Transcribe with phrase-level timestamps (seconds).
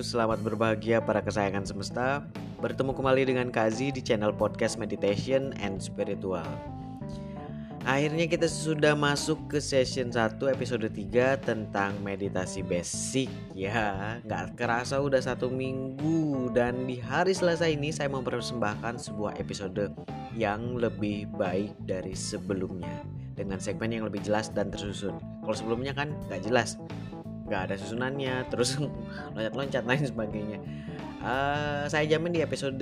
[0.00, 2.24] Selamat berbahagia para kesayangan semesta.
[2.56, 6.48] Bertemu kembali dengan Kazi di channel podcast Meditation and Spiritual.
[7.84, 15.00] Akhirnya kita sudah masuk ke session 1 episode 3 tentang meditasi basic Ya, nggak kerasa
[15.00, 19.92] udah satu minggu Dan di hari Selasa ini saya mempersembahkan sebuah episode
[20.32, 23.04] yang lebih baik dari sebelumnya.
[23.36, 25.20] Dengan segmen yang lebih jelas dan tersusun.
[25.44, 26.80] Kalau sebelumnya kan nggak jelas
[27.50, 28.78] nggak ada susunannya terus
[29.34, 30.58] loncat-loncat lain sebagainya.
[31.20, 32.78] Uh, saya jamin di episode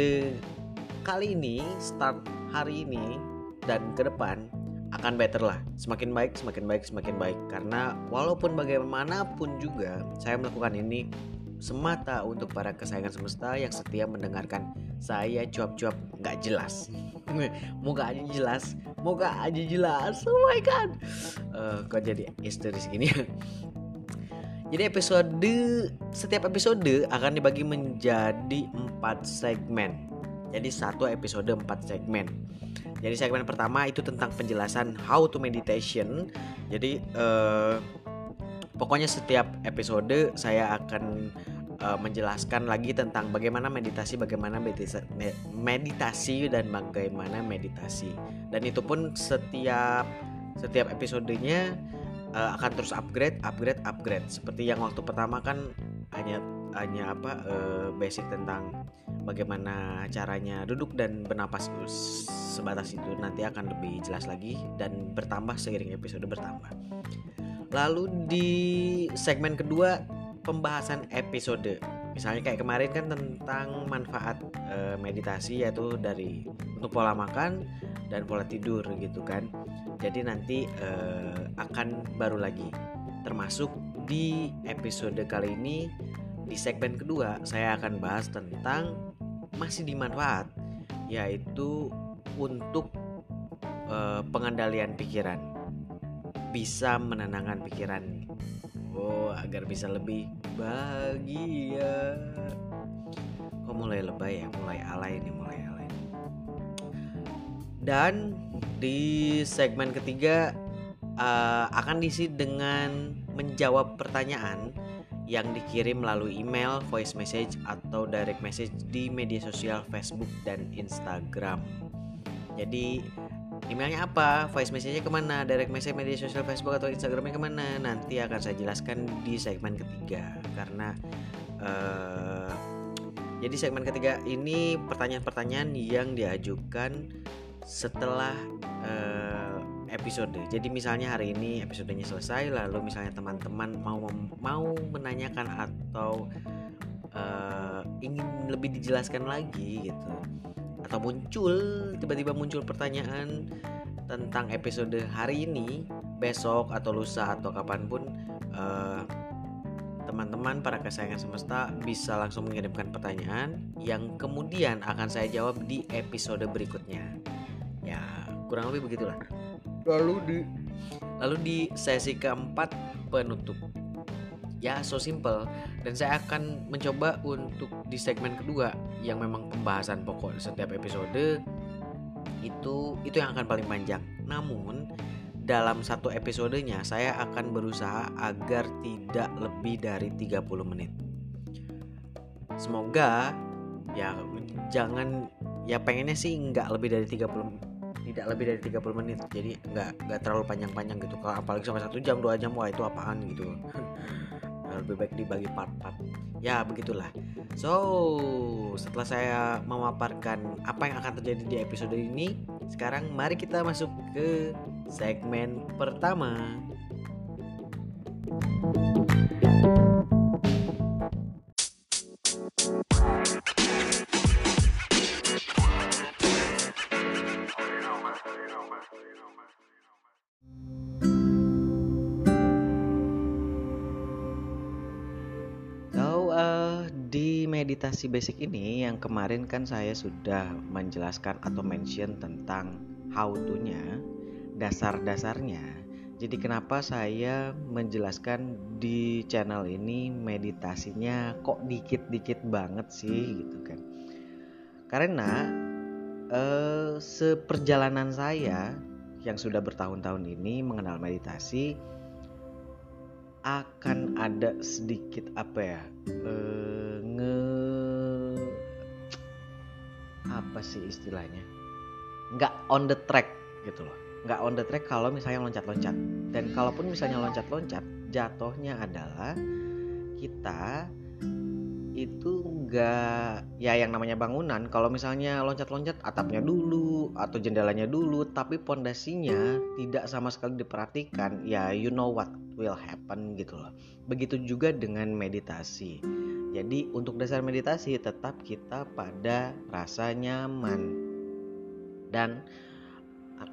[1.03, 2.21] kali ini start
[2.53, 3.17] hari ini
[3.65, 4.45] dan ke depan
[4.93, 5.59] akan better lah.
[5.80, 7.38] Semakin baik semakin baik semakin baik.
[7.49, 11.09] Karena walaupun bagaimanapun juga saya melakukan ini
[11.59, 15.97] semata untuk para kesayangan semesta yang setia mendengarkan saya cuap-cuap.
[16.21, 16.93] Nggak jelas.
[17.85, 18.77] Moga aja jelas.
[19.01, 20.25] Moga aja jelas.
[20.25, 20.91] Oh my god.
[21.53, 23.10] Uh, kok jadi histeris gini
[24.69, 25.33] jadi episode
[26.13, 29.97] setiap episode akan dibagi menjadi empat segmen.
[30.52, 32.29] Jadi satu episode empat segmen.
[33.01, 36.29] Jadi segmen pertama itu tentang penjelasan how to meditation.
[36.69, 37.77] Jadi eh,
[38.77, 41.32] pokoknya setiap episode saya akan
[41.80, 45.01] eh, menjelaskan lagi tentang bagaimana meditasi, bagaimana meditasi,
[45.57, 48.13] meditasi dan bagaimana meditasi.
[48.53, 50.05] Dan itu pun setiap
[50.60, 51.73] setiap episodenya
[52.39, 54.27] uh, akan terus upgrade, upgrade, upgrade.
[54.31, 55.75] Seperti yang waktu pertama kan
[56.15, 56.39] hanya
[56.79, 58.87] hanya apa uh, basic tentang
[59.27, 61.69] bagaimana caranya duduk dan bernapas
[62.55, 66.71] sebatas itu nanti akan lebih jelas lagi dan bertambah seiring episode bertambah.
[67.75, 68.48] Lalu di
[69.12, 70.00] segmen kedua
[70.47, 71.77] pembahasan episode.
[72.18, 76.42] Misalnya kayak kemarin kan tentang manfaat e, meditasi yaitu dari
[76.74, 77.62] untuk pola makan
[78.10, 79.46] dan pola tidur gitu kan.
[79.98, 82.70] Jadi nanti uh, akan baru lagi.
[83.26, 83.70] Termasuk
[84.06, 85.90] di episode kali ini
[86.48, 89.12] di segmen kedua saya akan bahas tentang
[89.60, 90.48] masih dimanfaat
[91.10, 91.90] yaitu
[92.38, 92.94] untuk
[93.90, 95.38] uh, pengendalian pikiran.
[96.54, 98.24] Bisa menenangkan pikiran
[98.94, 102.16] oh agar bisa lebih bahagia.
[103.65, 104.49] Kok mulai lebay ya?
[104.62, 105.78] Mulai alay nih mulai alay
[107.88, 108.37] dan
[108.77, 110.53] di segmen ketiga
[111.16, 114.77] uh, akan diisi dengan menjawab pertanyaan
[115.25, 121.65] yang dikirim melalui email, voice message atau direct message di media sosial Facebook dan Instagram.
[122.60, 123.00] Jadi
[123.68, 127.66] emailnya apa, voice message-nya ke mana, direct message media sosial Facebook atau Instagramnya ke mana,
[127.76, 130.40] nanti akan saya jelaskan di segmen ketiga.
[130.56, 130.96] Karena
[131.60, 132.52] uh,
[133.38, 137.12] jadi segmen ketiga ini pertanyaan-pertanyaan yang diajukan
[137.62, 138.34] setelah
[138.82, 139.60] uh,
[139.92, 140.32] episode.
[140.48, 144.08] Jadi misalnya hari ini episodenya selesai, lalu misalnya teman-teman mau
[144.40, 146.28] mau menanyakan atau
[147.12, 150.14] uh, ingin lebih dijelaskan lagi gitu,
[150.88, 151.54] atau muncul
[152.00, 153.44] tiba-tiba muncul pertanyaan
[154.09, 155.84] tentang episode hari ini,
[156.16, 158.09] besok atau lusa atau kapan pun.
[158.56, 159.04] Uh,
[160.09, 166.41] teman-teman para kesayangan semesta bisa langsung mengirimkan pertanyaan yang kemudian akan saya jawab di episode
[166.48, 167.21] berikutnya
[167.84, 168.00] ya
[168.48, 169.21] kurang lebih begitulah
[169.84, 170.38] lalu di
[171.21, 172.72] lalu di sesi keempat
[173.12, 173.60] penutup
[174.58, 175.46] ya so simple.
[175.82, 181.42] Dan saya akan mencoba untuk di segmen kedua yang memang pembahasan pokok setiap episode
[182.42, 184.02] itu itu yang akan paling panjang.
[184.26, 184.91] Namun
[185.48, 190.92] dalam satu episodenya saya akan berusaha agar tidak lebih dari 30 menit.
[192.58, 193.32] Semoga
[193.97, 194.12] ya
[194.68, 195.30] jangan
[195.64, 199.18] ya pengennya sih nggak lebih dari 30 tidak lebih dari 30 menit.
[199.30, 201.16] Jadi nggak nggak terlalu panjang-panjang gitu.
[201.22, 203.48] Kalau apalagi sampai satu jam dua jam wah itu apaan gitu
[204.84, 205.97] lebih baik dibagi part-part.
[206.39, 207.10] Ya begitulah.
[207.59, 207.72] So
[208.78, 212.39] setelah saya memaparkan apa yang akan terjadi di episode ini
[212.71, 214.53] sekarang mari kita masuk ke
[214.89, 216.59] segmen pertama
[237.78, 242.83] meditasi basic ini yang kemarin kan saya sudah menjelaskan atau mention tentang
[243.15, 244.03] how to-nya,
[244.59, 245.63] dasar-dasarnya.
[246.19, 253.78] Jadi kenapa saya menjelaskan di channel ini meditasinya kok dikit-dikit banget sih gitu kan.
[254.91, 255.47] Karena
[256.35, 258.75] eh, seperjalanan saya
[259.23, 261.79] yang sudah bertahun-tahun ini mengenal meditasi
[263.47, 265.83] akan ada sedikit apa ya
[266.27, 266.98] uh,
[270.38, 271.43] apa sih istilahnya?
[272.38, 273.26] Nggak on the track
[273.67, 273.96] gitu loh.
[274.26, 275.96] Nggak on the track kalau misalnya loncat-loncat.
[276.31, 279.35] Dan kalaupun misalnya loncat-loncat jatuhnya adalah
[280.19, 280.88] kita
[281.99, 288.62] itu enggak ya yang namanya bangunan kalau misalnya loncat-loncat atapnya dulu atau jendelanya dulu tapi
[288.62, 293.75] pondasinya tidak sama sekali diperhatikan ya you know what will happen gitu loh.
[294.06, 295.99] Begitu juga dengan meditasi
[296.55, 300.97] jadi untuk dasar meditasi tetap kita pada rasa nyaman
[302.09, 302.41] dan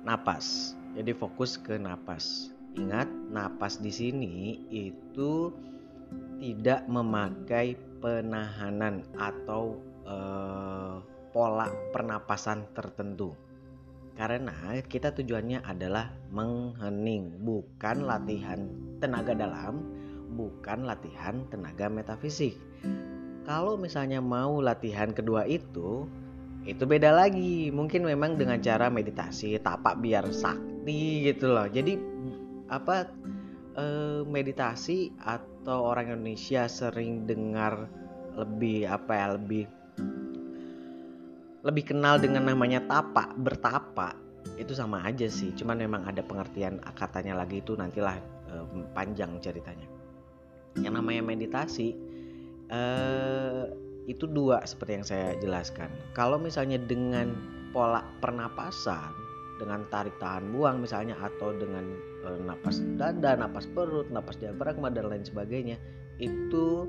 [0.08, 5.52] napas jadi fokus ke napas ingat napas di sini itu
[6.40, 11.00] tidak memakai penahanan atau uh,
[11.32, 13.36] pola pernapasan tertentu.
[14.16, 18.72] Karena kita tujuannya adalah menghening, bukan latihan
[19.04, 19.84] tenaga dalam,
[20.40, 22.56] bukan latihan tenaga metafisik.
[23.46, 26.10] Kalau misalnya mau latihan kedua itu,
[26.66, 27.70] itu beda lagi.
[27.70, 31.70] Mungkin memang dengan cara meditasi, tapak biar sakti gitu loh.
[31.70, 31.94] Jadi
[32.70, 33.06] apa
[33.78, 37.86] eh, meditasi atau orang Indonesia sering dengar
[38.36, 39.64] lebih apa ya lebih
[41.66, 44.14] lebih kenal dengan namanya tapa bertapa
[44.62, 48.16] itu sama aja sih cuman memang ada pengertian katanya lagi itu nantilah
[48.54, 49.88] eh, panjang ceritanya
[50.78, 51.96] yang namanya meditasi
[52.70, 53.64] eh,
[54.06, 57.34] itu dua seperti yang saya jelaskan kalau misalnya dengan
[57.74, 59.26] pola pernapasan
[59.56, 61.96] dengan tarik tahan buang misalnya atau dengan
[62.28, 65.80] e, napas dada, napas perut, napas diafragma dan lain sebagainya
[66.20, 66.88] itu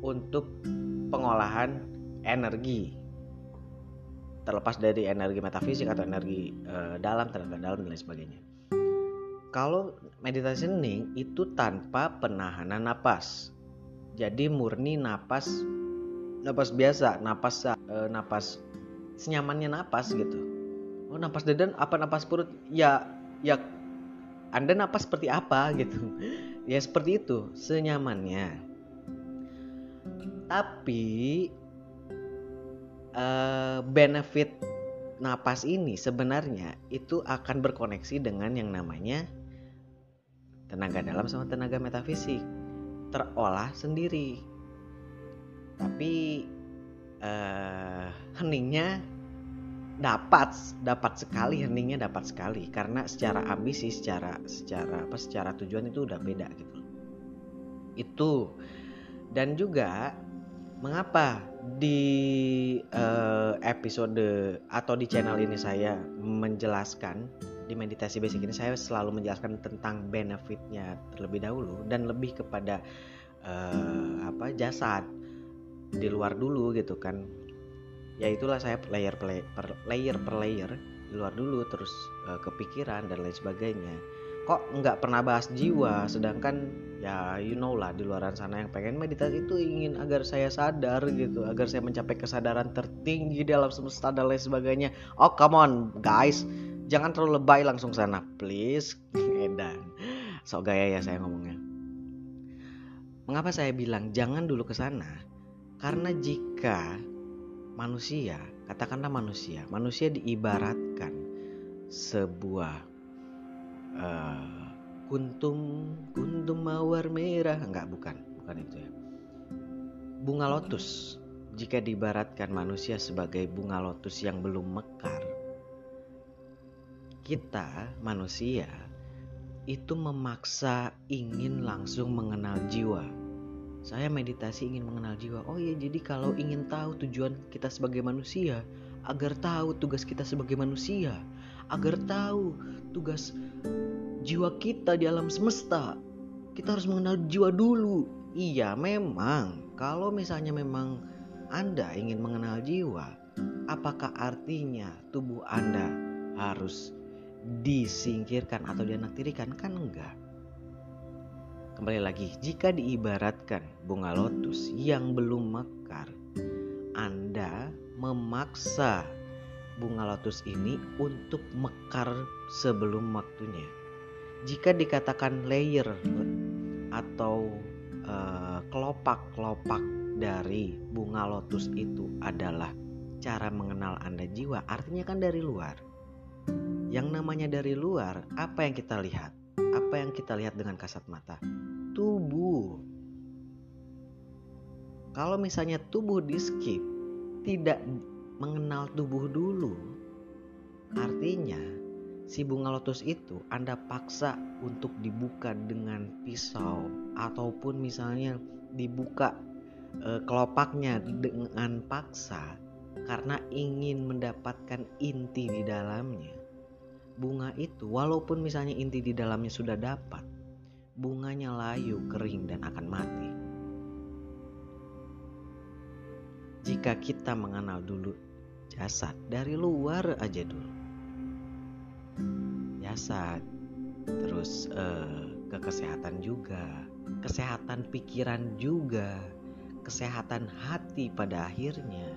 [0.00, 0.48] untuk
[1.12, 1.84] pengolahan
[2.24, 2.96] energi
[4.48, 8.40] terlepas dari energi metafisik atau energi e, dalam tenaga dalam dan lain sebagainya.
[9.52, 13.52] Kalau meditasi hening itu tanpa penahanan napas.
[14.18, 15.46] Jadi murni napas
[16.42, 18.58] napas biasa, napas e, napas
[19.14, 20.42] senyamannya napas gitu.
[21.08, 22.50] Oh napas dada apa napas perut?
[22.74, 23.06] Ya
[23.46, 23.62] ya
[24.50, 25.98] anda napas seperti apa gitu.
[26.68, 28.60] Ya seperti itu senyamannya.
[30.52, 31.48] Tapi
[33.16, 34.52] uh, benefit
[35.16, 39.24] napas ini sebenarnya itu akan berkoneksi dengan yang namanya
[40.68, 42.44] tenaga dalam sama tenaga metafisik
[43.08, 44.40] terolah sendiri.
[45.78, 46.44] Tapi
[47.22, 48.08] uh,
[48.40, 48.98] heningnya
[49.98, 50.54] dapat
[50.86, 52.66] dapat sekali heningnya dapat sekali.
[52.70, 56.78] Karena secara ambisi secara secara apa secara tujuan itu udah beda gitu.
[57.98, 58.32] Itu.
[59.28, 60.16] Dan juga
[60.80, 61.42] mengapa
[61.76, 62.00] di
[62.94, 67.28] uh, episode atau di channel ini saya menjelaskan
[67.68, 72.80] di meditasi basic ini saya selalu menjelaskan tentang benefitnya terlebih dahulu dan lebih kepada
[73.44, 75.04] uh, apa jasad
[75.92, 77.28] di luar dulu gitu kan.
[78.18, 80.70] Ya itulah saya layer per layer per layer
[81.08, 81.92] di luar dulu terus
[82.26, 83.96] uh, kepikiran dan lain sebagainya.
[84.48, 88.98] Kok nggak pernah bahas jiwa sedangkan ya you know lah di luaran sana yang pengen
[88.98, 94.26] meditasi itu ingin agar saya sadar gitu agar saya mencapai kesadaran tertinggi dalam semesta dan
[94.26, 94.88] lain sebagainya.
[95.20, 96.48] Oh come on guys
[96.88, 98.24] jangan terlalu lebay langsung sana.
[98.40, 99.92] Please edan.
[100.42, 101.60] Sok gaya ya saya ngomongnya.
[103.28, 105.06] Mengapa saya bilang jangan dulu ke sana?
[105.78, 106.96] Karena jika
[107.76, 111.12] manusia, katakanlah manusia, manusia diibaratkan
[111.92, 112.76] sebuah
[114.00, 114.66] uh,
[115.12, 118.90] kuntum kuntum mawar merah, enggak bukan, bukan itu ya.
[120.24, 121.20] Bunga lotus,
[121.54, 125.22] jika diibaratkan manusia sebagai bunga lotus yang belum mekar,
[127.28, 128.64] kita manusia
[129.68, 133.04] itu memaksa ingin langsung mengenal jiwa
[133.88, 135.40] saya meditasi ingin mengenal jiwa.
[135.46, 138.60] Oh iya, jadi kalau ingin tahu tujuan kita sebagai manusia,
[139.06, 141.16] agar tahu tugas kita sebagai manusia,
[141.72, 142.58] agar tahu
[142.92, 143.32] tugas
[144.26, 145.96] jiwa kita di alam semesta,
[146.52, 148.04] kita harus mengenal jiwa dulu.
[148.36, 151.00] Iya, memang kalau misalnya memang
[151.48, 153.14] Anda ingin mengenal jiwa,
[153.72, 155.88] apakah artinya tubuh Anda
[156.36, 156.97] harus
[157.64, 159.56] disingkirkan atau dianaktirikan?
[159.56, 160.14] Kan enggak.
[161.78, 166.10] Kembali lagi, jika diibaratkan bunga lotus yang belum mekar,
[166.98, 169.06] Anda memaksa
[169.78, 172.10] bunga lotus ini untuk mekar
[172.58, 173.66] sebelum waktunya.
[174.42, 175.86] Jika dikatakan layer
[176.90, 177.46] atau
[178.06, 179.82] uh, kelopak-kelopak
[180.18, 182.74] dari bunga lotus itu adalah
[183.22, 185.78] cara mengenal Anda jiwa, artinya kan dari luar.
[186.88, 189.32] Yang namanya dari luar, apa yang kita lihat?
[189.56, 191.36] Apa yang kita lihat dengan kasat mata?
[191.98, 192.78] tubuh.
[195.18, 196.78] Kalau misalnya tubuh di skip,
[197.42, 197.82] tidak
[198.38, 199.74] mengenal tubuh dulu,
[200.94, 201.58] artinya
[202.30, 206.86] si bunga lotus itu Anda paksa untuk dibuka dengan pisau
[207.18, 208.38] ataupun misalnya
[208.78, 209.34] dibuka
[209.98, 212.54] e, kelopaknya dengan paksa
[213.10, 216.37] karena ingin mendapatkan inti di dalamnya.
[217.18, 220.22] Bunga itu walaupun misalnya inti di dalamnya sudah dapat,
[220.94, 223.30] bunganya layu, kering dan akan mati.
[226.62, 228.14] Jika kita mengenal dulu
[228.70, 230.70] jasad dari luar aja dulu.
[232.86, 233.42] Jasad
[234.06, 236.86] terus eh, ke kesehatan juga,
[237.26, 239.18] kesehatan pikiran juga,
[239.82, 242.14] kesehatan hati pada akhirnya.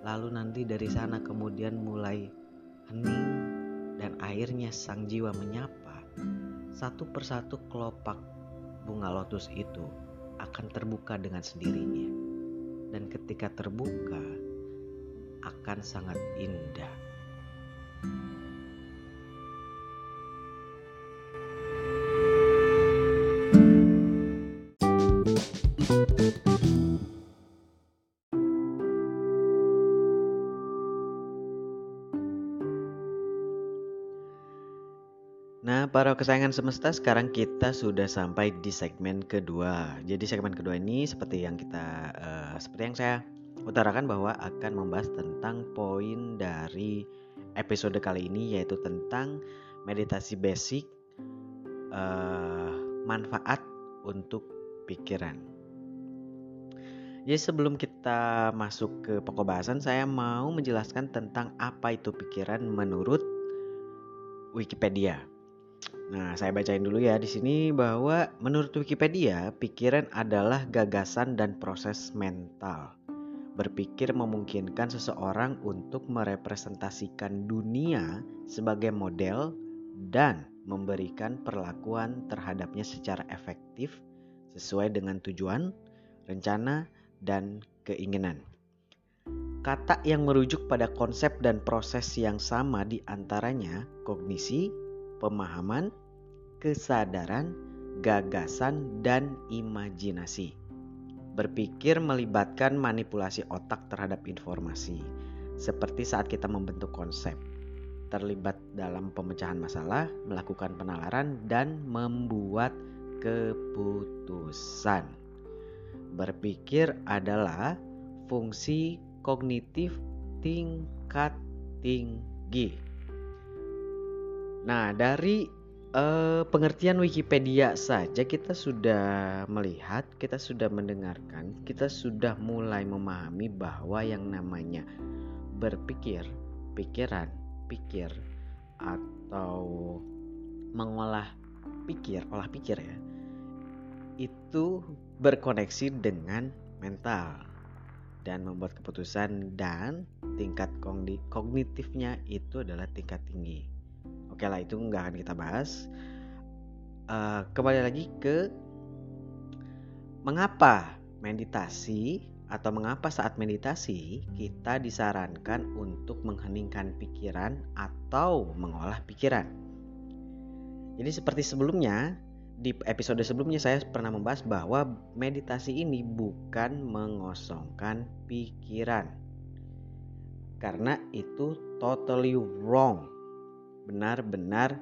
[0.00, 2.28] Lalu nanti dari sana kemudian mulai
[2.88, 3.53] hening
[4.04, 6.04] dan akhirnya sang jiwa menyapa.
[6.76, 8.20] Satu persatu kelopak
[8.84, 9.80] bunga lotus itu
[10.36, 12.04] akan terbuka dengan sendirinya
[12.92, 14.20] dan ketika terbuka
[15.40, 16.92] akan sangat indah.
[36.04, 39.88] Para kesayangan semesta, sekarang kita sudah sampai di segmen kedua.
[40.04, 43.16] Jadi segmen kedua ini seperti yang kita uh, seperti yang saya
[43.64, 47.08] utarakan bahwa akan membahas tentang poin dari
[47.56, 49.40] episode kali ini yaitu tentang
[49.88, 50.84] meditasi basic
[51.96, 52.76] uh,
[53.08, 53.64] manfaat
[54.04, 54.44] untuk
[54.84, 55.40] pikiran.
[57.24, 63.24] Jadi sebelum kita masuk ke pokok bahasan, saya mau menjelaskan tentang apa itu pikiran menurut
[64.52, 65.32] Wikipedia.
[66.12, 72.12] Nah, saya bacain dulu ya di sini bahwa menurut Wikipedia, pikiran adalah gagasan dan proses
[72.12, 72.92] mental.
[73.56, 79.56] Berpikir memungkinkan seseorang untuk merepresentasikan dunia sebagai model
[80.12, 83.96] dan memberikan perlakuan terhadapnya secara efektif
[84.52, 85.72] sesuai dengan tujuan,
[86.28, 86.84] rencana,
[87.24, 88.44] dan keinginan.
[89.64, 94.68] Kata yang merujuk pada konsep dan proses yang sama di antaranya kognisi,
[95.24, 95.88] pemahaman,
[96.60, 97.56] kesadaran,
[98.04, 100.52] gagasan, dan imajinasi.
[101.32, 105.00] Berpikir melibatkan manipulasi otak terhadap informasi,
[105.56, 107.40] seperti saat kita membentuk konsep,
[108.12, 112.76] terlibat dalam pemecahan masalah, melakukan penalaran, dan membuat
[113.24, 115.08] keputusan.
[116.20, 117.80] Berpikir adalah
[118.28, 119.96] fungsi kognitif
[120.44, 121.32] tingkat
[121.80, 122.83] tinggi
[124.64, 125.44] Nah, dari
[125.92, 134.00] uh, pengertian Wikipedia saja kita sudah melihat, kita sudah mendengarkan, kita sudah mulai memahami bahwa
[134.00, 134.80] yang namanya
[135.60, 136.24] berpikir,
[136.72, 137.28] pikiran,
[137.68, 138.08] pikir
[138.80, 139.60] atau
[140.72, 141.28] mengolah
[141.84, 142.96] pikir, olah pikir ya.
[144.16, 144.80] Itu
[145.20, 146.48] berkoneksi dengan
[146.80, 147.36] mental
[148.24, 150.08] dan membuat keputusan dan
[150.40, 150.72] tingkat
[151.28, 153.73] kognitifnya itu adalah tingkat tinggi.
[154.34, 155.86] Oke lah itu nggak akan kita bahas.
[157.06, 158.50] Uh, kembali lagi ke
[160.26, 169.46] mengapa meditasi atau mengapa saat meditasi kita disarankan untuk mengheningkan pikiran atau mengolah pikiran.
[170.98, 172.18] Jadi seperti sebelumnya
[172.58, 179.14] di episode sebelumnya saya pernah membahas bahwa meditasi ini bukan mengosongkan pikiran.
[180.58, 183.13] Karena itu totally wrong
[183.84, 184.80] benar-benar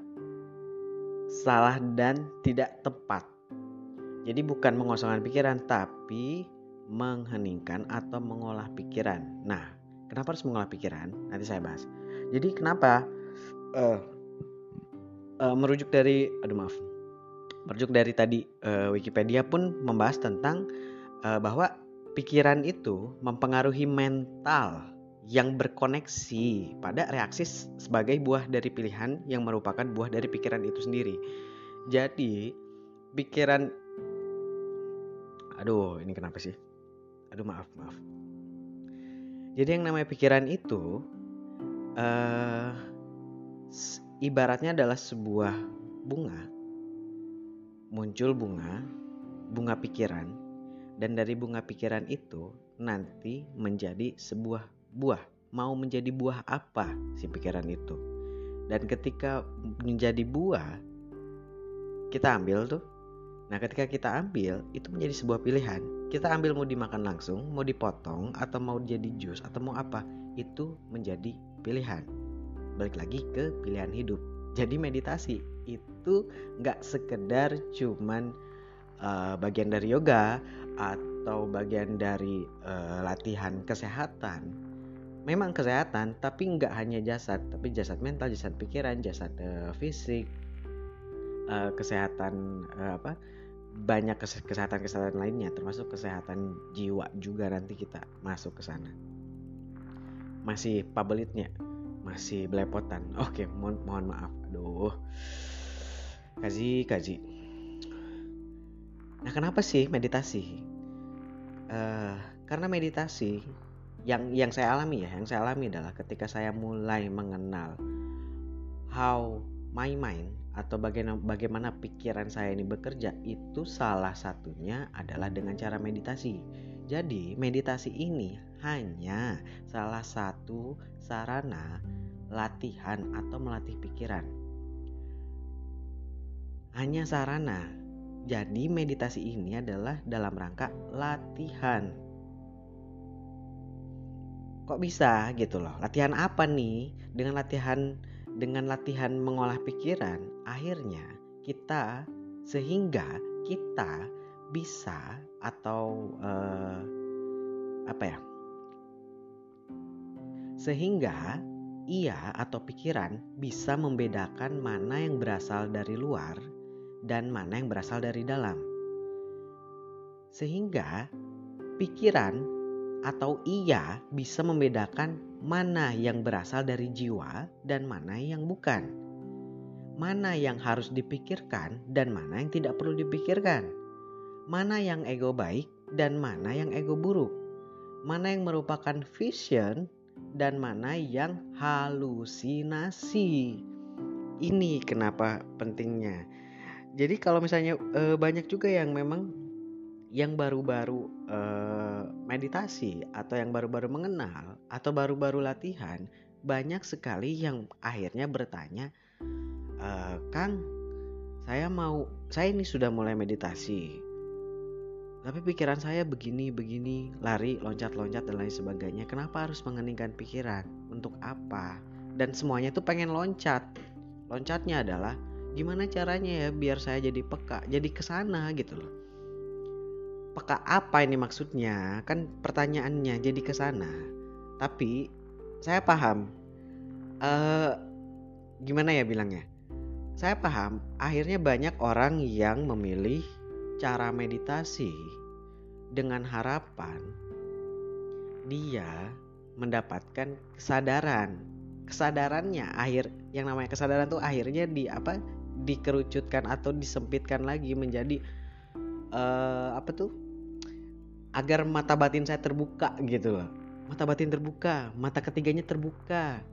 [1.43, 3.25] salah dan tidak tepat.
[4.23, 6.47] Jadi bukan mengosongkan pikiran tapi
[6.87, 9.25] mengheningkan atau mengolah pikiran.
[9.49, 9.75] Nah,
[10.07, 11.11] kenapa harus mengolah pikiran?
[11.33, 11.89] Nanti saya bahas.
[12.31, 13.03] Jadi kenapa
[13.75, 13.99] uh,
[15.43, 16.75] uh, merujuk dari aduh maaf.
[17.67, 20.69] Merujuk dari tadi uh, Wikipedia pun membahas tentang
[21.27, 21.71] uh, bahwa
[22.13, 24.92] pikiran itu mempengaruhi mental
[25.31, 27.47] yang berkoneksi pada reaksi
[27.79, 31.15] sebagai buah dari pilihan yang merupakan buah dari pikiran itu sendiri.
[31.91, 32.55] Jadi,
[33.15, 33.83] pikiran
[35.63, 36.51] Aduh, ini kenapa sih?
[37.31, 37.95] Aduh, maaf, maaf.
[39.55, 41.07] Jadi yang namanya pikiran itu
[41.95, 42.75] uh,
[44.19, 45.55] ibaratnya adalah sebuah
[46.03, 46.51] bunga.
[47.95, 48.83] Muncul bunga,
[49.55, 50.27] bunga pikiran
[50.99, 52.51] dan dari bunga pikiran itu
[52.83, 55.21] nanti menjadi sebuah buah,
[55.53, 57.97] mau menjadi buah apa si pikiran itu.
[58.69, 59.45] Dan ketika
[59.85, 60.81] menjadi buah,
[62.13, 62.83] kita ambil tuh.
[63.53, 65.81] Nah, ketika kita ambil, itu menjadi sebuah pilihan.
[66.09, 70.01] Kita ambil mau dimakan langsung, mau dipotong, atau mau jadi jus, atau mau apa,
[70.41, 72.05] itu menjadi pilihan.
[72.81, 74.21] Balik lagi ke pilihan hidup.
[74.57, 76.29] Jadi meditasi itu
[76.61, 78.33] nggak sekedar cuman
[79.01, 80.41] uh, bagian dari yoga
[80.77, 84.72] atau bagian dari uh, latihan kesehatan.
[85.23, 90.27] Memang kesehatan, tapi nggak hanya jasad, tapi jasad mental, jasad pikiran, jasad uh, fisik,
[91.47, 93.15] uh, kesehatan uh, apa
[93.73, 98.91] banyak kesehatan kesehatan lainnya termasuk kesehatan jiwa juga nanti kita masuk ke sana.
[100.45, 101.49] Masih pabelitnya
[102.03, 103.15] masih belepotan.
[103.17, 104.33] Oke mohon mohon maaf.
[104.51, 104.93] Aduh.
[106.43, 107.17] Kaji kaji.
[109.23, 110.61] Nah kenapa sih meditasi?
[111.73, 113.41] Uh, karena meditasi
[114.03, 117.79] yang yang saya alami ya yang saya alami adalah ketika saya mulai mengenal
[118.91, 119.39] how
[119.73, 125.81] my mind atau bagaimana, bagaimana pikiran saya ini bekerja itu salah satunya adalah dengan cara
[125.81, 126.45] meditasi.
[126.85, 131.81] Jadi, meditasi ini hanya salah satu sarana
[132.29, 134.29] latihan atau melatih pikiran.
[136.77, 137.65] Hanya sarana.
[138.29, 142.12] Jadi, meditasi ini adalah dalam rangka latihan.
[144.73, 145.77] Kok bisa gitu loh?
[145.85, 146.97] Latihan apa nih?
[147.13, 147.93] Dengan latihan
[148.41, 151.05] dengan latihan mengolah pikiran, akhirnya
[151.45, 152.09] kita
[152.49, 153.05] sehingga
[153.45, 154.09] kita
[154.49, 156.81] bisa atau uh,
[157.85, 158.19] apa ya?
[160.57, 161.37] Sehingga
[161.85, 166.41] ia atau pikiran bisa membedakan mana yang berasal dari luar
[167.05, 168.57] dan mana yang berasal dari dalam.
[170.33, 171.13] Sehingga
[171.77, 172.62] pikiran
[173.03, 178.87] atau ia bisa membedakan mana yang berasal dari jiwa dan mana yang bukan.
[179.99, 183.69] Mana yang harus dipikirkan dan mana yang tidak perlu dipikirkan.
[184.47, 187.31] Mana yang ego baik dan mana yang ego buruk.
[188.03, 189.87] Mana yang merupakan vision
[190.35, 193.63] dan mana yang halusinasi.
[194.43, 196.27] Ini kenapa pentingnya.
[196.93, 199.42] Jadi kalau misalnya e, banyak juga yang memang
[200.13, 206.05] yang baru-baru uh, meditasi atau yang baru-baru mengenal atau baru-baru latihan
[206.45, 208.91] banyak sekali yang akhirnya bertanya
[209.79, 209.91] e,
[210.35, 210.59] Kang
[211.47, 213.95] saya mau saya ini sudah mulai meditasi
[215.23, 219.07] tapi pikiran saya begini begini lari loncat-loncat dan lain sebagainya.
[219.07, 220.67] Kenapa harus mengeningkan pikiran?
[220.91, 221.79] Untuk apa?
[222.19, 223.63] Dan semuanya tuh pengen loncat.
[224.27, 225.15] Loncatnya adalah
[225.55, 229.02] gimana caranya ya biar saya jadi peka jadi ke sana gitu loh
[230.33, 232.01] peka apa ini maksudnya?
[232.09, 233.91] Kan pertanyaannya jadi ke sana.
[234.59, 235.09] Tapi
[235.61, 236.29] saya paham.
[237.23, 237.79] Uh,
[238.65, 239.45] gimana ya bilangnya?
[240.17, 240.83] Saya paham.
[240.99, 243.23] Akhirnya banyak orang yang memilih
[243.79, 244.93] cara meditasi
[245.93, 247.01] dengan harapan
[248.47, 249.13] dia
[249.61, 251.39] mendapatkan kesadaran.
[251.87, 255.21] Kesadarannya akhir yang namanya kesadaran tuh akhirnya di apa?
[255.63, 258.19] dikerucutkan atau disempitkan lagi menjadi
[259.15, 260.11] uh, apa tuh
[261.33, 263.49] agar mata batin saya terbuka gitu loh.
[263.89, 266.45] Mata batin terbuka mata ketiganya terbuka.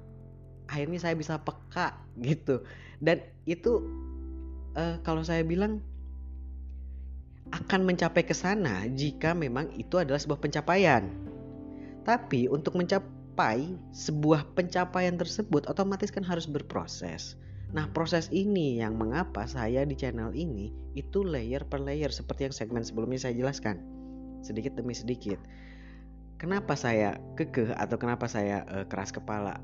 [0.71, 2.63] Akhirnya saya bisa peka gitu.
[3.03, 3.83] Dan itu
[4.75, 5.83] uh, kalau saya bilang
[7.49, 11.09] akan mencapai ke sana jika memang itu adalah sebuah pencapaian.
[12.05, 17.35] Tapi untuk mencapai sebuah pencapaian tersebut otomatis kan harus berproses.
[17.69, 22.55] Nah, proses ini yang mengapa saya di channel ini itu layer per layer seperti yang
[22.55, 23.98] segmen sebelumnya saya jelaskan
[24.41, 25.39] sedikit demi sedikit.
[26.39, 29.59] Kenapa saya kekeh atau kenapa saya uh, keras kepala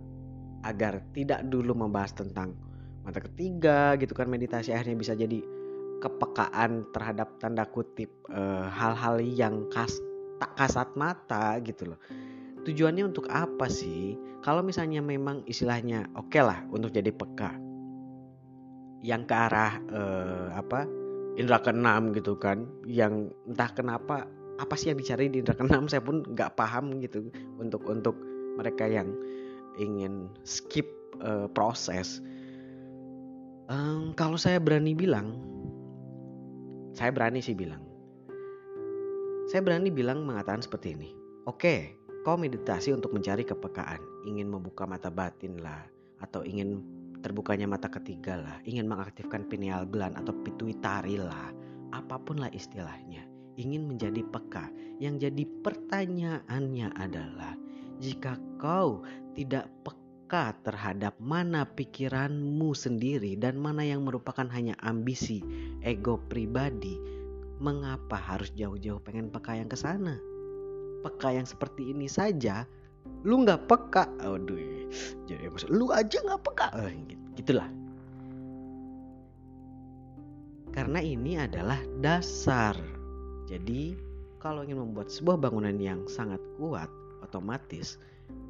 [0.65, 2.57] agar tidak dulu membahas tentang
[3.05, 5.39] mata ketiga gitu kan meditasi akhirnya bisa jadi
[6.01, 9.93] kepekaan terhadap tanda kutip eh, hal-hal uh, yang kas
[10.41, 11.99] tak kasat mata gitu loh.
[12.65, 14.17] Tujuannya untuk apa sih?
[14.41, 17.55] Kalau misalnya memang istilahnya oke okay lah untuk jadi peka
[19.05, 20.89] yang ke arah uh, apa
[21.37, 25.87] indra keenam gitu kan yang entah kenapa apa sih yang dicari di indra keenam?
[25.91, 27.27] Saya pun nggak paham gitu
[27.59, 28.15] untuk untuk
[28.55, 29.11] mereka yang
[29.75, 30.87] ingin skip
[31.19, 32.23] uh, proses.
[33.65, 35.41] Um, kalau saya berani bilang
[36.95, 37.81] saya berani sih bilang.
[39.49, 41.09] Saya berani bilang mengatakan seperti ini.
[41.49, 43.99] Oke kau meditasi untuk mencari kepekaan.
[44.25, 45.83] Ingin membuka mata batin lah
[46.23, 46.81] atau ingin
[47.19, 48.57] terbukanya mata ketiga lah.
[48.63, 51.51] Ingin mengaktifkan pineal gland atau pituitari lah.
[51.91, 54.71] Apa pun lah istilahnya ingin menjadi peka.
[54.99, 57.53] Yang jadi pertanyaannya adalah,
[57.99, 59.03] jika kau
[59.35, 65.43] tidak peka terhadap mana pikiranmu sendiri dan mana yang merupakan hanya ambisi,
[65.83, 66.95] ego pribadi,
[67.55, 70.19] Mengapa harus jauh-jauh pengen peka yang ke sana?
[71.07, 72.67] Peka yang seperti ini saja,
[73.23, 74.11] lu nggak peka.
[74.19, 74.59] Aduh,
[75.23, 76.67] jadi maksud lu aja nggak peka.
[76.83, 77.69] Eh, gitu, gitulah.
[80.75, 82.75] Karena ini adalah dasar.
[83.45, 83.93] Jadi,
[84.41, 86.89] kalau ingin membuat sebuah bangunan yang sangat kuat,
[87.25, 87.97] otomatis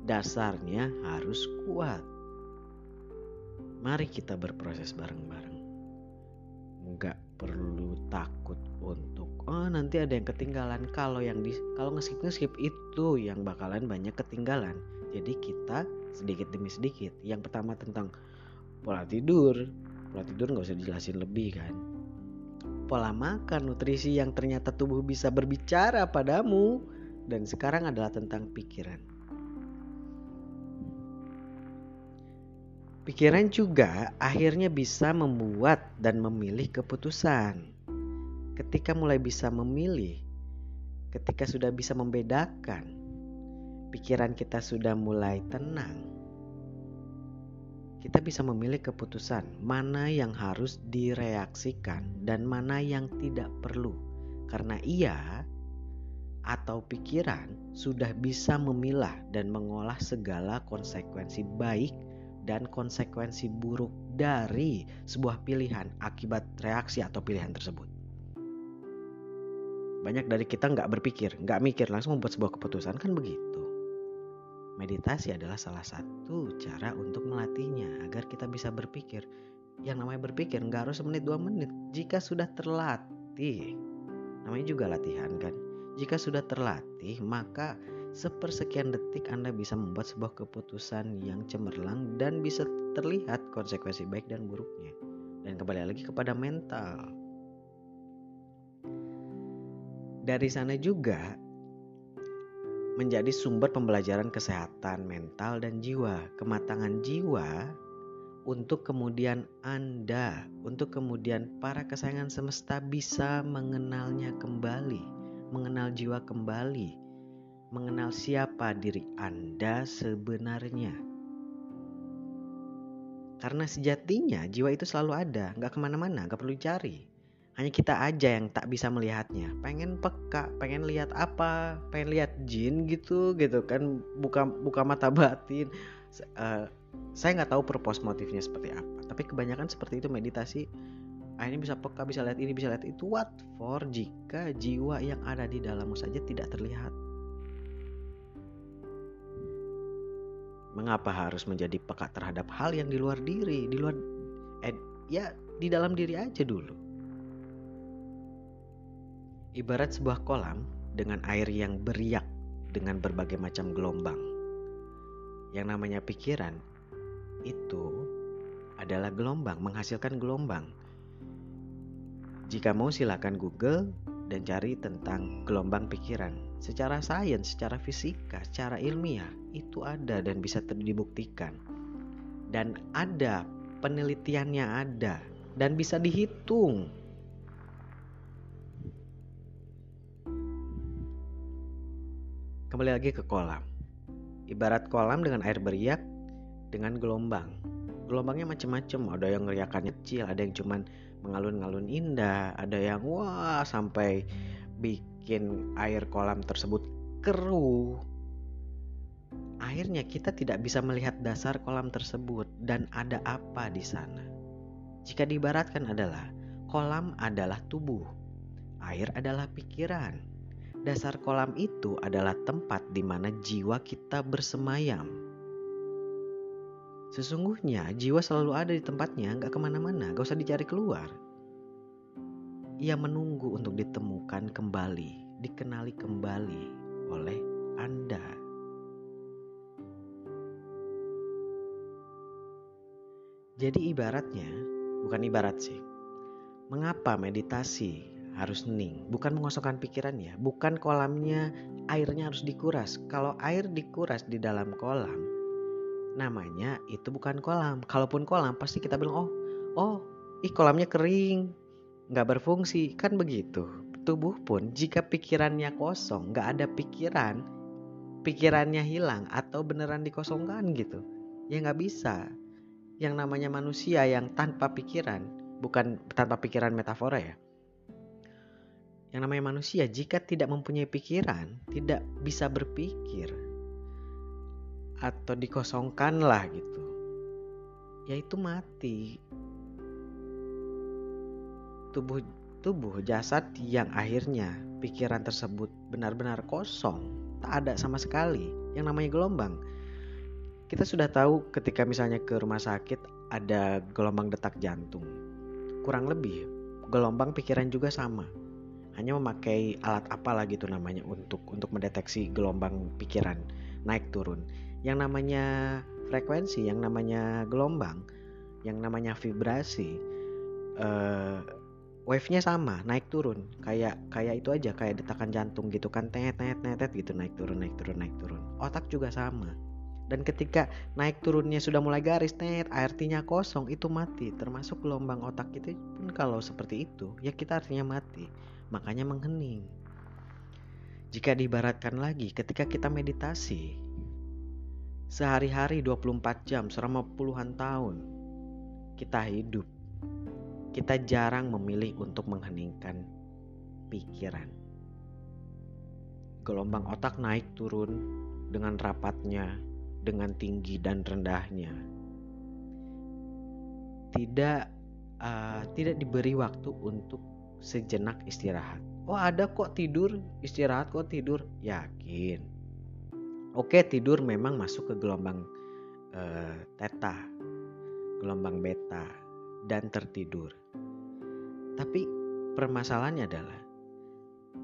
[0.08, 2.04] dasarnya harus kuat.
[3.84, 5.60] Mari kita berproses bareng-bareng.
[6.96, 10.88] Nggak perlu takut untuk oh nanti ada yang ketinggalan.
[10.96, 14.80] Kalau yang di kalau ngeskip ngeskip itu yang bakalan banyak ketinggalan.
[15.12, 17.12] Jadi kita sedikit demi sedikit.
[17.24, 18.12] Yang pertama tentang
[18.84, 19.56] pola tidur.
[20.12, 21.95] Pola tidur nggak usah dijelasin lebih kan
[22.86, 26.86] pola makan, nutrisi yang ternyata tubuh bisa berbicara padamu,
[27.26, 29.02] dan sekarang adalah tentang pikiran.
[33.06, 37.62] Pikiran juga akhirnya bisa membuat dan memilih keputusan.
[38.58, 40.18] Ketika mulai bisa memilih,
[41.14, 42.98] ketika sudah bisa membedakan,
[43.94, 46.25] pikiran kita sudah mulai tenang
[48.06, 53.98] kita bisa memilih keputusan mana yang harus direaksikan dan mana yang tidak perlu,
[54.46, 55.42] karena ia
[56.46, 61.90] atau pikiran sudah bisa memilah dan mengolah segala konsekuensi baik
[62.46, 67.90] dan konsekuensi buruk dari sebuah pilihan akibat reaksi atau pilihan tersebut.
[70.06, 73.55] Banyak dari kita nggak berpikir, nggak mikir langsung membuat sebuah keputusan kan begitu.
[74.76, 79.24] Meditasi adalah salah satu cara untuk melatihnya agar kita bisa berpikir.
[79.84, 81.72] Yang namanya berpikir nggak harus semenit dua menit.
[81.96, 83.80] Jika sudah terlatih,
[84.44, 85.56] namanya juga latihan kan.
[85.96, 87.80] Jika sudah terlatih, maka
[88.12, 92.68] sepersekian detik Anda bisa membuat sebuah keputusan yang cemerlang dan bisa
[93.00, 94.92] terlihat konsekuensi baik dan buruknya.
[95.48, 97.16] Dan kembali lagi kepada mental.
[100.26, 101.38] Dari sana juga
[102.96, 107.76] menjadi sumber pembelajaran kesehatan mental dan jiwa, kematangan jiwa
[108.48, 115.04] untuk kemudian Anda, untuk kemudian para kesayangan semesta bisa mengenalnya kembali,
[115.52, 116.96] mengenal jiwa kembali,
[117.76, 120.96] mengenal siapa diri Anda sebenarnya.
[123.44, 127.15] Karena sejatinya jiwa itu selalu ada, nggak ke mana-mana, nggak perlu dicari
[127.56, 129.48] hanya kita aja yang tak bisa melihatnya.
[129.64, 131.80] Pengen peka pengen lihat apa?
[131.88, 134.04] Pengen lihat jin gitu gitu kan.
[134.20, 135.72] Buka buka mata batin.
[136.36, 136.68] Uh,
[137.16, 139.08] saya nggak tahu purpose motifnya seperti apa.
[139.08, 140.68] Tapi kebanyakan seperti itu meditasi.
[141.40, 143.08] Ah, ini bisa peka bisa lihat ini bisa lihat itu.
[143.08, 143.80] What for?
[143.88, 146.92] Jika jiwa yang ada di dalammu saja tidak terlihat.
[150.76, 153.64] Mengapa harus menjadi peka terhadap hal yang di luar diri?
[153.72, 153.96] Di luar
[154.68, 154.76] eh,
[155.08, 156.85] ya di dalam diri aja dulu
[159.56, 160.68] Ibarat sebuah kolam
[161.00, 162.28] dengan air yang beriak
[162.76, 164.20] dengan berbagai macam gelombang.
[165.56, 166.60] Yang namanya pikiran
[167.48, 168.04] itu
[168.76, 170.68] adalah gelombang, menghasilkan gelombang.
[172.52, 173.96] Jika mau silakan Google
[174.28, 176.36] dan cari tentang gelombang pikiran.
[176.60, 181.56] Secara sains, secara fisika, secara ilmiah itu ada dan bisa dibuktikan.
[182.52, 183.48] Dan ada
[183.80, 185.24] penelitiannya ada
[185.56, 186.92] dan bisa dihitung
[192.76, 193.64] Kembali lagi ke kolam.
[194.52, 196.04] Ibarat kolam dengan air beriak
[196.76, 197.48] dengan gelombang.
[198.12, 200.84] Gelombangnya macam-macam, ada yang ngeriakan kecil, ada yang cuman
[201.24, 204.28] mengalun-alun indah, ada yang wah sampai
[204.84, 206.84] bikin air kolam tersebut
[207.24, 207.96] keruh.
[209.64, 214.28] Akhirnya kita tidak bisa melihat dasar kolam tersebut dan ada apa di sana.
[215.08, 216.28] Jika diibaratkan adalah
[216.68, 218.04] kolam adalah tubuh,
[218.84, 220.35] air adalah pikiran,
[220.86, 225.10] Dasar kolam itu adalah tempat di mana jiwa kita bersemayam.
[227.10, 231.10] Sesungguhnya jiwa selalu ada di tempatnya, gak ke mana-mana, gak usah dicari keluar.
[232.78, 236.64] Ia menunggu untuk ditemukan kembali, dikenali kembali
[237.10, 237.40] oleh
[237.82, 238.26] Anda.
[243.58, 244.52] Jadi ibaratnya,
[245.02, 245.82] bukan ibarat sih.
[246.70, 251.56] Mengapa meditasi harus hening, bukan mengosongkan pikiran ya, bukan kolamnya
[251.88, 253.00] airnya harus dikuras.
[253.08, 255.16] Kalau air dikuras di dalam kolam,
[256.20, 257.80] namanya itu bukan kolam.
[257.88, 259.30] Kalaupun kolam pasti kita bilang oh,
[259.80, 259.98] oh,
[260.44, 261.48] ih kolamnya kering,
[262.12, 263.64] nggak berfungsi, kan begitu.
[264.04, 267.42] Tubuh pun jika pikirannya kosong, nggak ada pikiran,
[268.28, 271.00] pikirannya hilang atau beneran dikosongkan gitu,
[271.48, 272.28] ya nggak bisa.
[273.00, 275.24] Yang namanya manusia yang tanpa pikiran,
[275.64, 277.36] bukan tanpa pikiran metafora ya
[279.16, 283.32] Yang namanya manusia jika tidak mempunyai pikiran, tidak bisa berpikir
[285.00, 286.84] atau dikosongkan lah gitu.
[288.12, 289.16] Yaitu mati.
[291.96, 292.20] Tubuh
[292.60, 294.52] tubuh jasad yang akhirnya
[294.84, 297.08] pikiran tersebut benar-benar kosong,
[297.40, 299.56] tak ada sama sekali yang namanya gelombang.
[300.68, 305.08] Kita sudah tahu ketika misalnya ke rumah sakit ada gelombang detak jantung.
[305.88, 306.52] Kurang lebih
[306.92, 308.44] gelombang pikiran juga sama.
[308.96, 313.40] Hanya memakai alat apa lagi tuh namanya untuk untuk mendeteksi gelombang pikiran
[313.84, 314.48] naik turun.
[314.82, 315.46] Yang namanya
[316.08, 318.06] frekuensi, yang namanya gelombang,
[318.64, 320.00] yang namanya vibrasi,
[320.80, 321.44] uh,
[322.08, 323.46] wave-nya sama naik turun.
[323.62, 326.08] Kayak kayak itu aja kayak detakan jantung gitu kan.
[326.14, 328.42] Tet tet tet gitu naik turun naik turun naik turun.
[328.64, 329.52] Otak juga sama
[330.06, 334.30] dan ketika naik turunnya sudah mulai garis net artinya kosong itu mati.
[334.38, 338.30] Termasuk gelombang otak itu pun kalau seperti itu ya kita artinya mati.
[338.70, 339.66] Makanya menghening.
[341.10, 343.82] Jika diibaratkan lagi ketika kita meditasi
[345.10, 348.16] sehari-hari 24 jam selama puluhan tahun
[348.96, 349.68] kita hidup.
[350.76, 353.04] Kita jarang memilih untuk mengheningkan
[353.88, 354.52] pikiran.
[356.44, 357.96] Gelombang otak naik turun
[358.52, 359.56] dengan rapatnya,
[360.06, 361.74] dengan tinggi dan rendahnya.
[364.14, 364.62] Tidak
[365.20, 367.20] uh, tidak diberi waktu untuk
[367.60, 368.80] sejenak istirahat.
[369.10, 372.42] Oh ada kok tidur, istirahat kok tidur, yakin.
[373.58, 375.42] Oke tidur memang masuk ke gelombang
[376.14, 377.16] uh, theta,
[378.22, 379.06] gelombang beta,
[379.68, 380.54] dan tertidur.
[381.76, 382.08] Tapi
[382.56, 383.60] permasalahannya adalah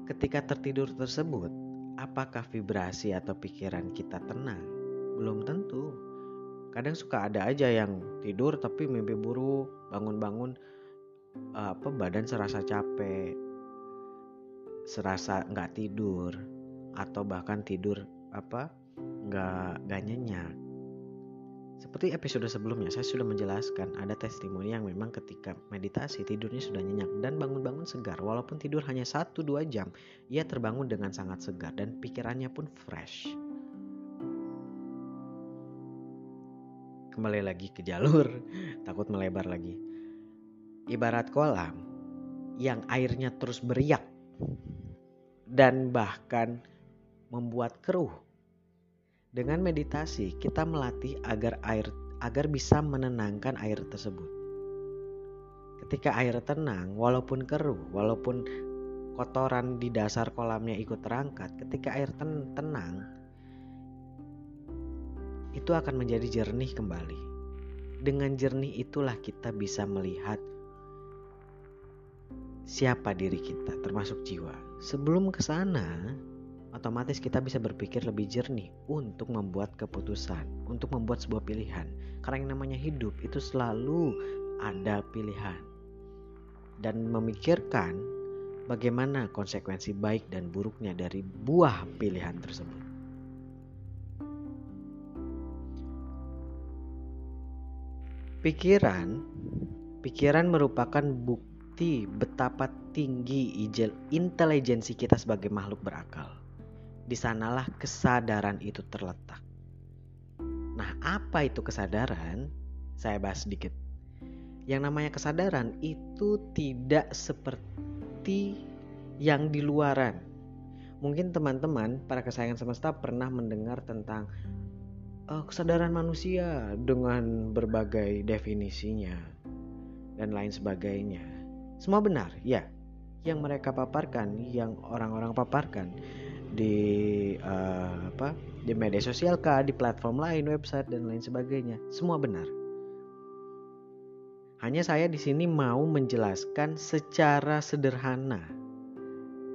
[0.08, 1.52] ketika tertidur tersebut,
[2.00, 4.81] apakah vibrasi atau pikiran kita tenang?
[5.18, 5.92] Belum tentu.
[6.72, 10.56] Kadang suka ada aja yang tidur tapi mimpi buruk, bangun-bangun
[11.52, 13.36] apa badan serasa capek,
[14.88, 16.32] serasa nggak tidur,
[16.96, 18.00] atau bahkan tidur
[18.32, 18.72] apa
[19.28, 20.52] nggak nggak nyenyak
[21.82, 27.10] seperti episode sebelumnya, saya sudah menjelaskan ada testimoni yang memang ketika meditasi tidurnya sudah nyenyak
[27.18, 28.22] dan bangun-bangun segar.
[28.22, 29.90] Walaupun tidur hanya 1-2 jam,
[30.30, 33.26] ia terbangun dengan sangat segar dan pikirannya pun fresh.
[37.12, 38.24] Kembali lagi ke jalur,
[38.88, 39.76] takut melebar lagi.
[40.88, 41.76] Ibarat kolam
[42.56, 44.00] yang airnya terus beriak
[45.44, 46.64] dan bahkan
[47.28, 48.12] membuat keruh
[49.32, 51.88] dengan meditasi, kita melatih agar air
[52.20, 54.28] agar bisa menenangkan air tersebut.
[55.84, 58.44] Ketika air tenang, walaupun keruh, walaupun
[59.16, 63.04] kotoran di dasar kolamnya ikut terangkat, ketika air ten tenang,
[65.52, 67.20] itu akan menjadi jernih kembali.
[68.02, 70.40] Dengan jernih itulah kita bisa melihat
[72.66, 74.54] siapa diri kita, termasuk jiwa.
[74.82, 76.16] Sebelum ke sana,
[76.74, 81.86] otomatis kita bisa berpikir lebih jernih untuk membuat keputusan, untuk membuat sebuah pilihan.
[82.24, 84.14] Karena yang namanya hidup itu selalu
[84.62, 85.62] ada pilihan.
[86.82, 87.94] Dan memikirkan
[88.66, 92.91] bagaimana konsekuensi baik dan buruknya dari buah pilihan tersebut.
[98.42, 99.22] Pikiran,
[100.02, 103.54] pikiran merupakan bukti betapa tinggi
[104.10, 106.26] intelijensi kita sebagai makhluk berakal
[107.06, 109.38] di sanalah kesadaran itu terletak.
[110.74, 112.50] Nah, apa itu kesadaran?
[112.98, 113.70] Saya bahas sedikit.
[114.66, 118.58] Yang namanya kesadaran itu tidak seperti
[119.22, 120.18] yang di luaran.
[120.98, 124.26] Mungkin teman-teman para kesayangan semesta pernah mendengar tentang
[125.30, 129.14] uh, kesadaran manusia dengan berbagai definisinya
[130.18, 131.22] dan lain sebagainya.
[131.78, 132.66] Semua benar, ya.
[133.22, 135.94] Yang mereka paparkan, yang orang-orang paparkan
[136.52, 136.74] di
[137.38, 138.34] uh, apa
[138.66, 141.78] di media sosial kah di platform lain website dan lain sebagainya.
[141.94, 142.44] Semua benar.
[144.62, 148.42] Hanya saya di sini mau menjelaskan secara sederhana.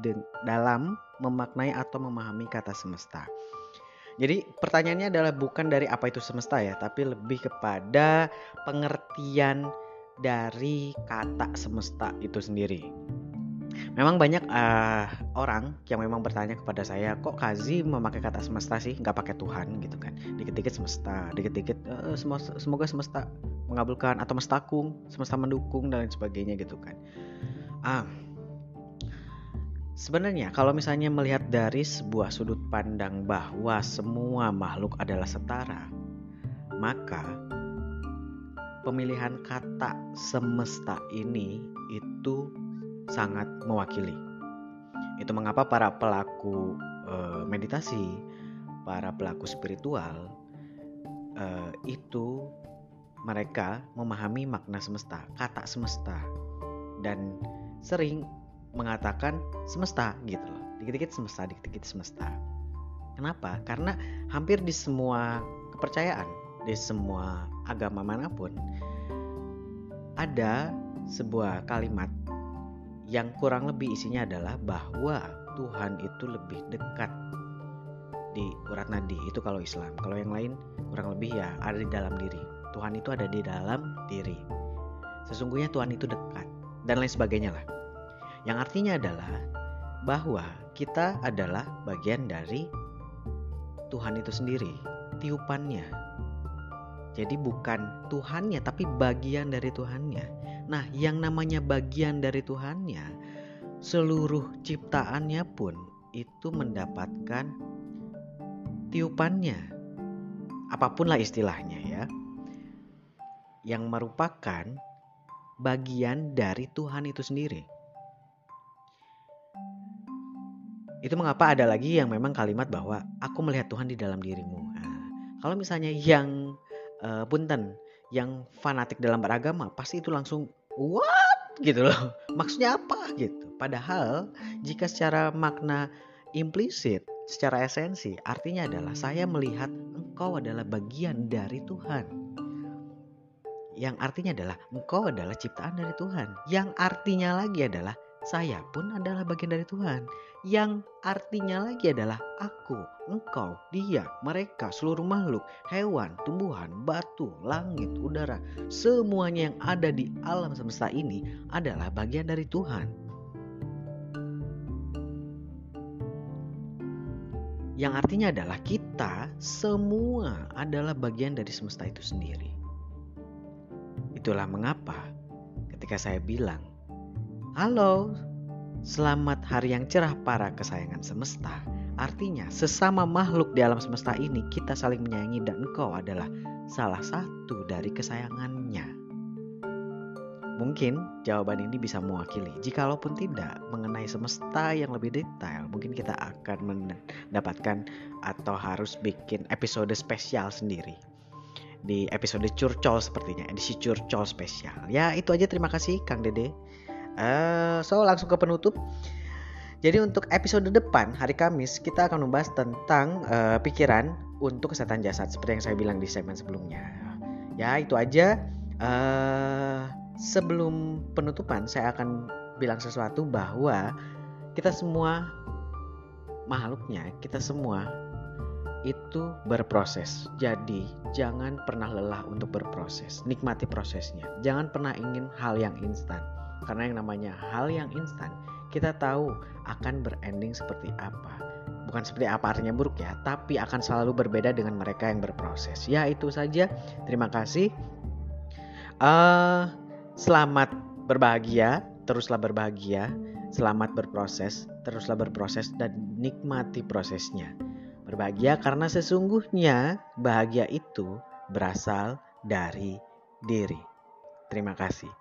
[0.45, 3.29] dalam memaknai atau memahami kata semesta.
[4.19, 8.27] Jadi pertanyaannya adalah bukan dari apa itu semesta ya, tapi lebih kepada
[8.67, 9.71] pengertian
[10.19, 13.08] dari kata semesta itu sendiri.
[13.97, 15.05] Memang banyak uh,
[15.35, 19.81] orang yang memang bertanya kepada saya, kok Kazi memakai kata semesta sih, nggak pakai Tuhan
[19.83, 20.15] gitu kan?
[20.37, 22.15] Dikit-dikit semesta, dikit-dikit uh,
[22.57, 23.27] semoga semesta
[23.69, 26.97] mengabulkan atau mestakung, semesta mendukung dan lain sebagainya gitu kan.
[27.85, 28.03] Ah,
[29.93, 35.87] sebenarnya kalau misalnya melihat dari sebuah sudut pandang bahwa semua makhluk adalah setara,
[36.81, 37.23] maka
[38.83, 41.61] pemilihan kata semesta ini
[41.93, 42.49] itu
[43.09, 44.15] sangat mewakili.
[45.19, 46.77] Itu mengapa para pelaku
[47.09, 47.15] e,
[47.49, 48.17] meditasi,
[48.87, 50.31] para pelaku spiritual
[51.35, 51.45] e,
[51.89, 52.47] itu
[53.27, 56.15] mereka memahami makna semesta, kata semesta,
[57.03, 57.35] dan
[57.83, 58.23] sering
[58.71, 60.63] mengatakan semesta gitu loh.
[60.79, 62.31] Dikit-dikit semesta, dikit-dikit semesta.
[63.19, 63.59] Kenapa?
[63.67, 63.99] Karena
[64.31, 65.43] hampir di semua
[65.75, 66.27] kepercayaan,
[66.63, 68.55] di semua agama mana pun
[70.15, 70.71] ada
[71.07, 72.07] sebuah kalimat
[73.09, 75.17] yang kurang lebih isinya adalah bahwa
[75.57, 77.09] Tuhan itu lebih dekat
[78.37, 79.89] di urat nadi itu kalau Islam.
[79.97, 80.53] Kalau yang lain
[80.93, 82.39] kurang lebih ya ada di dalam diri.
[82.69, 84.37] Tuhan itu ada di dalam diri.
[85.25, 86.45] Sesungguhnya Tuhan itu dekat
[86.85, 87.65] dan lain sebagainya lah.
[88.45, 89.33] Yang artinya adalah
[90.05, 90.45] bahwa
[90.77, 92.69] kita adalah bagian dari
[93.89, 94.77] Tuhan itu sendiri
[95.17, 95.83] tiupannya.
[97.17, 100.38] Jadi bukan Tuhannya tapi bagian dari Tuhannya
[100.69, 103.01] Nah, yang namanya bagian dari Tuhannya,
[103.81, 105.73] seluruh ciptaannya pun
[106.13, 107.49] itu mendapatkan
[108.93, 109.57] tiupannya.
[110.69, 112.03] Apa pun lah istilahnya ya.
[113.65, 114.65] Yang merupakan
[115.57, 117.65] bagian dari Tuhan itu sendiri.
[121.01, 124.59] Itu mengapa ada lagi yang memang kalimat bahwa aku melihat Tuhan di dalam dirimu.
[124.77, 125.01] Nah,
[125.41, 126.53] kalau misalnya yang
[127.01, 127.73] uh, punten,
[128.13, 131.39] yang fanatik dalam beragama, pasti itu langsung what?
[131.59, 132.15] Gitu loh.
[132.39, 133.11] Maksudnya apa?
[133.19, 133.51] Gitu.
[133.59, 134.31] Padahal
[134.63, 135.91] jika secara makna
[136.31, 142.07] implisit secara esensi artinya adalah saya melihat engkau adalah bagian dari Tuhan.
[143.79, 146.27] Yang artinya adalah engkau adalah ciptaan dari Tuhan.
[146.51, 147.95] Yang artinya lagi adalah
[148.27, 150.03] saya pun adalah bagian dari Tuhan.
[150.43, 158.37] Yang artinya lagi adalah aku, engkau, dia, mereka, seluruh makhluk, hewan, tumbuhan, batu, langit, udara,
[158.69, 162.87] semuanya yang ada di alam semesta ini adalah bagian dari Tuhan.
[167.79, 172.51] Yang artinya adalah kita semua adalah bagian dari semesta itu sendiri.
[174.13, 174.99] Itulah mengapa
[175.71, 176.59] ketika saya bilang,
[177.55, 178.11] "Halo,
[178.79, 181.51] Selamat hari yang cerah para kesayangan semesta.
[181.99, 186.31] Artinya sesama makhluk di alam semesta ini kita saling menyayangi dan engkau adalah
[186.71, 188.87] salah satu dari kesayangannya.
[190.59, 192.51] Mungkin jawaban ini bisa mewakili.
[192.63, 197.83] Jikalaupun tidak mengenai semesta yang lebih detail, mungkin kita akan mendapatkan
[198.23, 200.95] atau harus bikin episode spesial sendiri
[201.79, 206.51] di episode curcol sepertinya edisi curcol spesial ya itu aja terima kasih Kang Dede
[207.19, 208.71] Uh, so langsung ke penutup.
[209.79, 214.11] Jadi untuk episode depan hari Kamis kita akan membahas tentang uh, pikiran
[214.43, 216.83] untuk kesehatan jasad seperti yang saya bilang di segmen sebelumnya.
[217.55, 218.35] Ya itu aja.
[218.79, 219.87] Uh,
[220.19, 222.27] sebelum penutupan saya akan
[222.59, 223.95] bilang sesuatu bahwa
[224.51, 225.31] kita semua
[226.51, 227.87] makhluknya, kita semua
[228.83, 230.27] itu berproses.
[230.39, 233.23] Jadi, jangan pernah lelah untuk berproses.
[233.27, 234.27] Nikmati prosesnya.
[234.43, 236.19] Jangan pernah ingin hal yang instan.
[236.63, 238.31] Karena yang namanya hal yang instan,
[238.69, 239.33] kita tahu
[239.69, 241.41] akan berending seperti apa.
[241.89, 245.89] Bukan seperti apa artinya buruk ya, tapi akan selalu berbeda dengan mereka yang berproses.
[245.89, 246.69] Ya, itu saja.
[247.09, 247.73] Terima kasih.
[249.01, 249.73] Uh,
[250.13, 250.69] selamat
[251.09, 253.09] berbahagia, teruslah berbahagia.
[253.49, 257.57] Selamat berproses, teruslah berproses dan nikmati prosesnya.
[258.05, 261.17] Berbahagia karena sesungguhnya bahagia itu
[261.49, 263.01] berasal dari
[263.41, 263.81] diri.
[264.53, 265.18] Terima kasih.